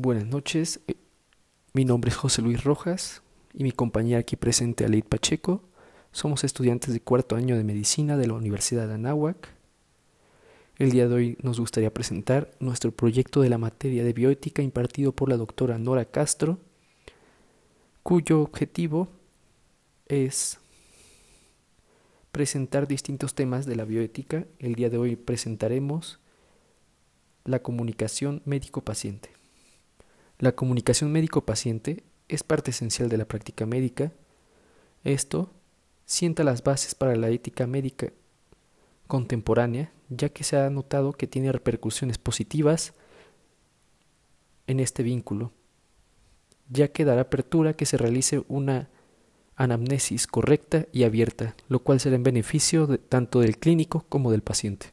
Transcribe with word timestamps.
Buenas 0.00 0.26
noches, 0.26 0.78
eh, 0.86 0.94
mi 1.72 1.84
nombre 1.84 2.10
es 2.10 2.16
José 2.16 2.40
Luis 2.40 2.62
Rojas 2.62 3.20
y 3.52 3.64
mi 3.64 3.72
compañera 3.72 4.20
aquí 4.20 4.36
presente, 4.36 4.84
Aleid 4.84 5.02
Pacheco. 5.02 5.64
Somos 6.12 6.44
estudiantes 6.44 6.94
de 6.94 7.00
cuarto 7.00 7.34
año 7.34 7.56
de 7.56 7.64
medicina 7.64 8.16
de 8.16 8.28
la 8.28 8.34
Universidad 8.34 8.86
de 8.86 8.94
Anáhuac. 8.94 9.48
El 10.76 10.92
día 10.92 11.08
de 11.08 11.14
hoy 11.16 11.38
nos 11.42 11.58
gustaría 11.58 11.92
presentar 11.92 12.52
nuestro 12.60 12.92
proyecto 12.92 13.40
de 13.40 13.48
la 13.48 13.58
materia 13.58 14.04
de 14.04 14.12
bioética 14.12 14.62
impartido 14.62 15.10
por 15.10 15.30
la 15.30 15.36
doctora 15.36 15.78
Nora 15.78 16.04
Castro, 16.04 16.60
cuyo 18.04 18.40
objetivo 18.40 19.08
es 20.06 20.60
presentar 22.30 22.86
distintos 22.86 23.34
temas 23.34 23.66
de 23.66 23.74
la 23.74 23.84
bioética. 23.84 24.46
El 24.60 24.76
día 24.76 24.90
de 24.90 24.98
hoy 24.98 25.16
presentaremos 25.16 26.20
la 27.44 27.62
comunicación 27.64 28.42
médico-paciente. 28.44 29.37
La 30.38 30.52
comunicación 30.52 31.10
médico-paciente 31.10 32.04
es 32.28 32.44
parte 32.44 32.70
esencial 32.70 33.08
de 33.08 33.16
la 33.16 33.24
práctica 33.24 33.66
médica. 33.66 34.12
Esto 35.02 35.50
sienta 36.06 36.44
las 36.44 36.62
bases 36.62 36.94
para 36.94 37.16
la 37.16 37.28
ética 37.28 37.66
médica 37.66 38.12
contemporánea, 39.08 39.90
ya 40.10 40.28
que 40.28 40.44
se 40.44 40.56
ha 40.56 40.70
notado 40.70 41.12
que 41.12 41.26
tiene 41.26 41.50
repercusiones 41.50 42.18
positivas 42.18 42.94
en 44.68 44.78
este 44.78 45.02
vínculo, 45.02 45.50
ya 46.68 46.88
que 46.88 47.04
dará 47.04 47.22
apertura 47.22 47.70
a 47.70 47.74
que 47.74 47.86
se 47.86 47.96
realice 47.96 48.44
una 48.46 48.90
anamnesis 49.56 50.28
correcta 50.28 50.86
y 50.92 51.02
abierta, 51.02 51.56
lo 51.68 51.80
cual 51.80 51.98
será 51.98 52.14
en 52.14 52.22
beneficio 52.22 53.00
tanto 53.00 53.40
del 53.40 53.58
clínico 53.58 54.04
como 54.08 54.30
del 54.30 54.42
paciente. 54.42 54.92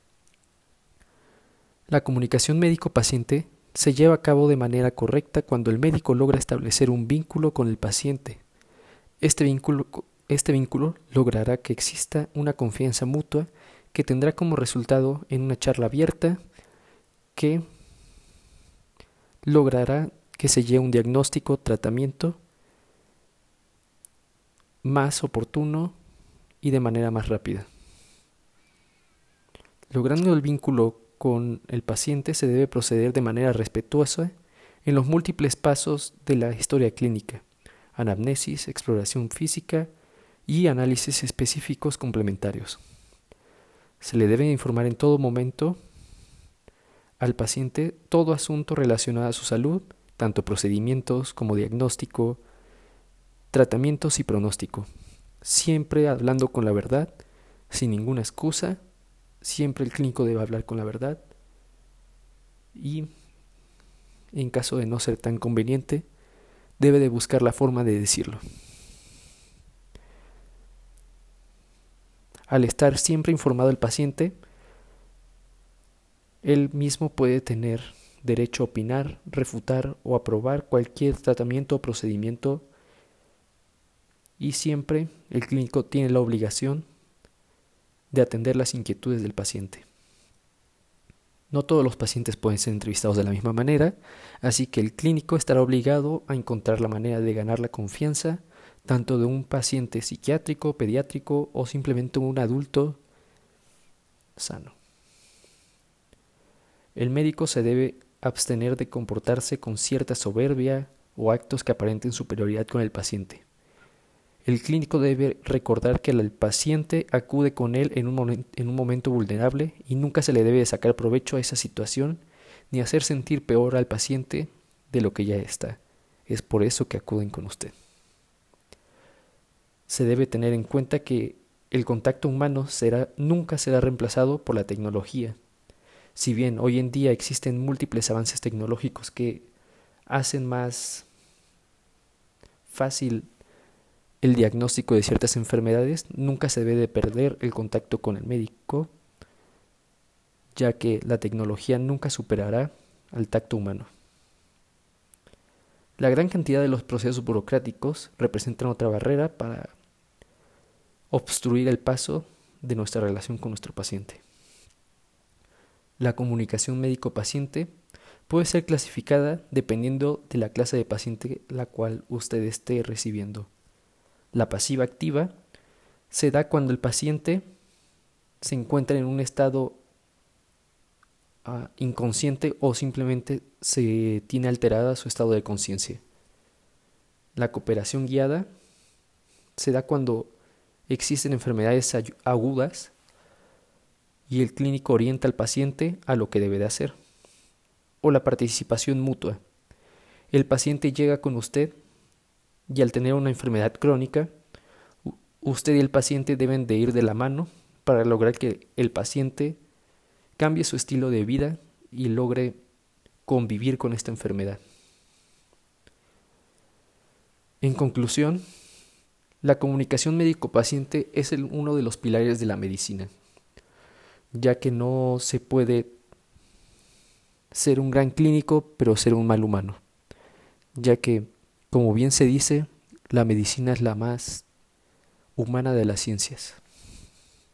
La 1.87 2.03
comunicación 2.03 2.57
médico-paciente 2.57 3.47
se 3.75 3.93
lleva 3.93 4.15
a 4.15 4.21
cabo 4.21 4.47
de 4.47 4.55
manera 4.55 4.91
correcta 4.91 5.41
cuando 5.41 5.69
el 5.69 5.79
médico 5.79 6.15
logra 6.15 6.39
establecer 6.39 6.89
un 6.89 7.07
vínculo 7.07 7.53
con 7.53 7.67
el 7.67 7.77
paciente. 7.77 8.39
Este 9.19 9.43
vínculo, 9.43 9.85
este 10.29 10.53
vínculo 10.53 10.95
logrará 11.11 11.57
que 11.57 11.73
exista 11.73 12.29
una 12.33 12.53
confianza 12.53 13.05
mutua 13.05 13.47
que 13.91 14.05
tendrá 14.05 14.31
como 14.31 14.55
resultado 14.55 15.25
en 15.29 15.41
una 15.41 15.59
charla 15.59 15.87
abierta 15.87 16.39
que 17.35 17.63
logrará 19.43 20.09
que 20.37 20.47
se 20.47 20.63
lleve 20.63 20.79
un 20.79 20.91
diagnóstico, 20.91 21.57
tratamiento 21.57 22.37
más 24.83 25.23
oportuno 25.23 25.93
y 26.61 26.69
de 26.69 26.79
manera 26.79 27.11
más 27.11 27.27
rápida. 27.27 27.65
Logrando 29.89 30.33
el 30.33 30.41
vínculo 30.41 31.04
con 31.17 31.61
el 31.67 31.81
paciente 31.81 32.33
se 32.33 32.47
debe 32.47 32.67
proceder 32.67 33.13
de 33.13 33.21
manera 33.21 33.53
respetuosa 33.53 34.31
en 34.85 34.95
los 34.95 35.05
múltiples 35.05 35.55
pasos 35.55 36.13
de 36.25 36.35
la 36.35 36.53
historia 36.53 36.91
clínica, 36.91 37.43
anamnesis, 37.93 38.67
exploración 38.67 39.29
física 39.29 39.89
y 40.45 40.67
análisis 40.67 41.23
específicos 41.23 41.97
complementarios. 41.97 42.79
Se 43.99 44.17
le 44.17 44.27
debe 44.27 44.49
informar 44.51 44.85
en 44.85 44.95
todo 44.95 45.17
momento 45.17 45.77
al 47.17 47.35
paciente 47.35 47.95
todo 48.09 48.33
asunto 48.33 48.75
relacionado 48.75 49.27
a 49.27 49.33
su 49.33 49.45
salud, 49.45 49.81
tanto 50.17 50.45
procedimientos 50.45 51.33
como 51.33 51.55
diagnóstico, 51.55 52.39
tratamientos 53.51 54.19
y 54.19 54.23
pronóstico, 54.23 54.85
siempre 55.41 56.07
hablando 56.07 56.49
con 56.49 56.65
la 56.65 56.71
verdad, 56.71 57.13
sin 57.69 57.91
ninguna 57.91 58.21
excusa 58.21 58.79
Siempre 59.45 59.85
el 59.85 59.91
clínico 59.91 60.25
debe 60.25 60.41
hablar 60.41 60.65
con 60.65 60.79
la 60.79 60.83
verdad 60.83 61.19
y 62.73 63.09
en 64.33 64.49
caso 64.49 64.77
de 64.77 64.87
no 64.87 64.99
ser 64.99 65.17
tan 65.17 65.37
conveniente, 65.37 66.03
debe 66.79 66.97
de 66.97 67.09
buscar 67.09 67.43
la 67.43 67.53
forma 67.53 67.83
de 67.83 67.99
decirlo. 67.99 68.39
Al 72.47 72.63
estar 72.63 72.97
siempre 72.97 73.31
informado 73.31 73.69
el 73.69 73.77
paciente, 73.77 74.33
él 76.41 76.71
mismo 76.73 77.09
puede 77.09 77.39
tener 77.39 77.81
derecho 78.23 78.63
a 78.63 78.65
opinar, 78.65 79.19
refutar 79.27 79.95
o 80.03 80.15
aprobar 80.15 80.65
cualquier 80.65 81.17
tratamiento 81.17 81.75
o 81.75 81.81
procedimiento 81.83 82.63
y 84.39 84.53
siempre 84.53 85.07
el 85.29 85.45
clínico 85.45 85.85
tiene 85.85 86.09
la 86.09 86.19
obligación 86.19 86.83
de 88.15 88.23
atender 88.23 88.55
las 88.55 88.73
inquietudes 88.73 89.21
del 89.21 89.33
paciente. 89.33 89.85
No 91.51 91.63
todos 91.63 91.83
los 91.83 91.95
pacientes 91.95 92.35
pueden 92.35 92.57
ser 92.57 92.73
entrevistados 92.73 93.15
de 93.15 93.23
la 93.23 93.29
misma 93.29 93.53
manera, 93.53 93.95
así 94.41 94.65
que 94.65 94.81
el 94.81 94.93
clínico 94.93 95.35
estará 95.35 95.61
obligado 95.61 96.23
a 96.27 96.33
encontrar 96.33 96.81
la 96.81 96.87
manera 96.87 97.21
de 97.21 97.33
ganar 97.33 97.59
la 97.59 97.69
confianza 97.69 98.39
tanto 98.85 99.17
de 99.17 99.25
un 99.25 99.43
paciente 99.43 100.01
psiquiátrico, 100.01 100.77
pediátrico 100.77 101.49
o 101.53 101.65
simplemente 101.65 102.19
un 102.19 102.37
adulto 102.39 102.99
sano. 104.37 104.73
El 106.93 107.09
médico 107.09 107.47
se 107.47 107.63
debe 107.63 107.95
abstener 108.21 108.77
de 108.77 108.89
comportarse 108.89 109.59
con 109.59 109.77
cierta 109.77 110.15
soberbia 110.15 110.89
o 111.17 111.31
actos 111.31 111.63
que 111.63 111.71
aparenten 111.71 112.11
superioridad 112.11 112.67
con 112.67 112.81
el 112.81 112.91
paciente. 112.91 113.44
El 114.45 114.61
clínico 114.61 114.99
debe 114.99 115.37
recordar 115.43 116.01
que 116.01 116.11
el 116.11 116.31
paciente 116.31 117.07
acude 117.11 117.55
con 117.55 117.73
él 117.73 117.91
en 117.95 118.07
un, 118.07 118.45
en 118.55 118.69
un, 118.69 118.75
momento 118.75 119.09
vulnerable 119.09 119.73
y 119.87 119.95
nunca 119.95 120.21
se 120.21 120.33
le 120.33 120.43
debe 120.43 120.63
sacar 120.67 120.95
provecho 120.95 121.35
a 121.35 121.39
esa 121.39 121.55
situación 121.55 122.19
ni 122.69 122.79
hacer 122.79 123.01
sentir 123.01 123.43
peor 123.43 123.75
al 123.75 123.87
paciente 123.87 124.47
de 124.91 125.01
lo 125.01 125.13
que 125.13 125.25
ya 125.25 125.35
está. 125.35 125.79
Es 126.27 126.43
por 126.43 126.61
eso 126.61 126.87
que 126.87 126.97
acuden 126.97 127.31
con 127.31 127.47
usted. 127.47 127.71
Se 129.87 130.03
debe 130.05 130.27
tener 130.27 130.53
en 130.53 130.63
cuenta 130.63 130.99
que 130.99 131.35
el 131.71 131.83
contacto 131.83 132.27
humano 132.27 132.67
nunca 133.17 133.57
será 133.57 133.81
reemplazado 133.81 134.43
por 134.43 134.55
la 134.55 134.65
tecnología. 134.65 135.35
Si 136.13 136.35
bien 136.35 136.59
hoy 136.59 136.77
en 136.77 136.91
día 136.91 137.11
existen 137.11 137.57
múltiples 137.57 138.11
avances 138.11 138.41
tecnológicos 138.41 139.09
que 139.09 139.41
hacen 140.05 140.45
más 140.45 141.05
fácil 142.69 143.23
el 144.25 144.35
diagnóstico 144.35 144.95
de 144.95 145.03
ciertas 145.03 145.35
enfermedades, 145.35 146.05
nunca 146.13 146.49
se 146.49 146.65
debe 146.65 146.79
de 146.79 146.87
perder 146.87 147.37
el 147.41 147.53
contacto 147.53 147.99
con 147.99 148.17
el 148.17 148.25
médico, 148.25 148.89
ya 150.55 150.73
que 150.73 150.99
la 151.05 151.19
tecnología 151.19 151.77
nunca 151.77 152.09
superará 152.09 152.71
al 153.11 153.27
tacto 153.27 153.55
humano. 153.55 153.85
La 155.97 156.09
gran 156.09 156.27
cantidad 156.27 156.61
de 156.61 156.67
los 156.67 156.83
procesos 156.83 157.23
burocráticos 157.23 158.09
representan 158.17 158.67
otra 158.67 158.89
barrera 158.89 159.37
para 159.37 159.69
obstruir 161.11 161.67
el 161.67 161.79
paso 161.79 162.25
de 162.61 162.75
nuestra 162.75 163.01
relación 163.01 163.37
con 163.37 163.51
nuestro 163.51 163.73
paciente. 163.73 164.21
La 165.99 166.15
comunicación 166.15 166.81
médico-paciente 166.81 167.67
puede 168.27 168.45
ser 168.45 168.65
clasificada 168.65 169.43
dependiendo 169.51 170.25
de 170.29 170.39
la 170.39 170.49
clase 170.49 170.75
de 170.77 170.83
paciente 170.83 171.41
la 171.47 171.67
cual 171.67 172.03
usted 172.09 172.41
esté 172.43 172.81
recibiendo. 172.81 173.47
La 174.35 174.49
pasiva 174.49 174.83
activa 174.83 175.29
se 176.09 176.29
da 176.29 176.49
cuando 176.49 176.73
el 176.73 176.77
paciente 176.77 177.41
se 178.41 178.53
encuentra 178.53 178.97
en 178.97 179.05
un 179.05 179.21
estado 179.21 179.77
ah, 181.45 181.71
inconsciente 181.77 182.57
o 182.59 182.73
simplemente 182.73 183.43
se 183.61 184.21
tiene 184.27 184.49
alterada 184.49 184.97
su 184.97 185.07
estado 185.07 185.31
de 185.31 185.41
conciencia. 185.41 186.01
La 187.35 187.53
cooperación 187.53 188.07
guiada 188.07 188.45
se 189.55 189.71
da 189.71 189.83
cuando 189.83 190.27
existen 190.89 191.31
enfermedades 191.31 191.95
agudas 192.25 192.91
y 194.27 194.41
el 194.41 194.53
clínico 194.53 194.91
orienta 194.91 195.29
al 195.29 195.33
paciente 195.33 195.97
a 196.05 196.17
lo 196.17 196.29
que 196.29 196.41
debe 196.41 196.59
de 196.59 196.65
hacer. 196.65 196.93
O 198.01 198.11
la 198.11 198.25
participación 198.25 198.99
mutua. 198.99 199.39
El 200.33 200.45
paciente 200.45 200.91
llega 200.91 201.21
con 201.21 201.37
usted 201.37 201.73
y 202.73 202.81
al 202.81 202.91
tener 202.91 203.13
una 203.13 203.29
enfermedad 203.29 203.73
crónica, 203.73 204.29
usted 205.41 205.75
y 205.75 205.79
el 205.79 205.89
paciente 205.89 206.35
deben 206.35 206.67
de 206.67 206.75
ir 206.75 206.93
de 206.93 207.03
la 207.03 207.13
mano 207.13 207.47
para 207.83 208.03
lograr 208.03 208.37
que 208.37 208.67
el 208.75 208.91
paciente 208.91 209.57
cambie 210.37 210.63
su 210.63 210.75
estilo 210.75 211.09
de 211.09 211.23
vida 211.23 211.59
y 211.91 212.09
logre 212.09 212.55
convivir 213.25 213.77
con 213.77 213.93
esta 213.93 214.11
enfermedad. 214.11 214.59
En 217.61 217.73
conclusión, 217.73 218.41
la 219.41 219.59
comunicación 219.59 220.17
médico-paciente 220.17 221.09
es 221.13 221.31
uno 221.31 221.75
de 221.75 221.83
los 221.83 221.97
pilares 221.97 222.39
de 222.39 222.45
la 222.47 222.57
medicina, 222.57 223.07
ya 224.33 224.59
que 224.59 224.71
no 224.71 225.17
se 225.19 225.39
puede 225.39 225.91
ser 227.51 227.79
un 227.79 227.91
gran 227.91 228.09
clínico 228.09 228.73
pero 228.77 228.95
ser 228.95 229.13
un 229.13 229.27
mal 229.27 229.43
humano, 229.43 229.77
ya 230.73 230.97
que 230.97 231.34
como 231.69 231.93
bien 231.93 232.11
se 232.11 232.25
dice, 232.25 232.67
la 233.09 233.25
medicina 233.25 233.73
es 233.73 233.81
la 233.81 233.95
más 233.95 234.45
humana 235.35 235.73
de 235.73 235.85
las 235.85 235.99
ciencias. 235.99 236.55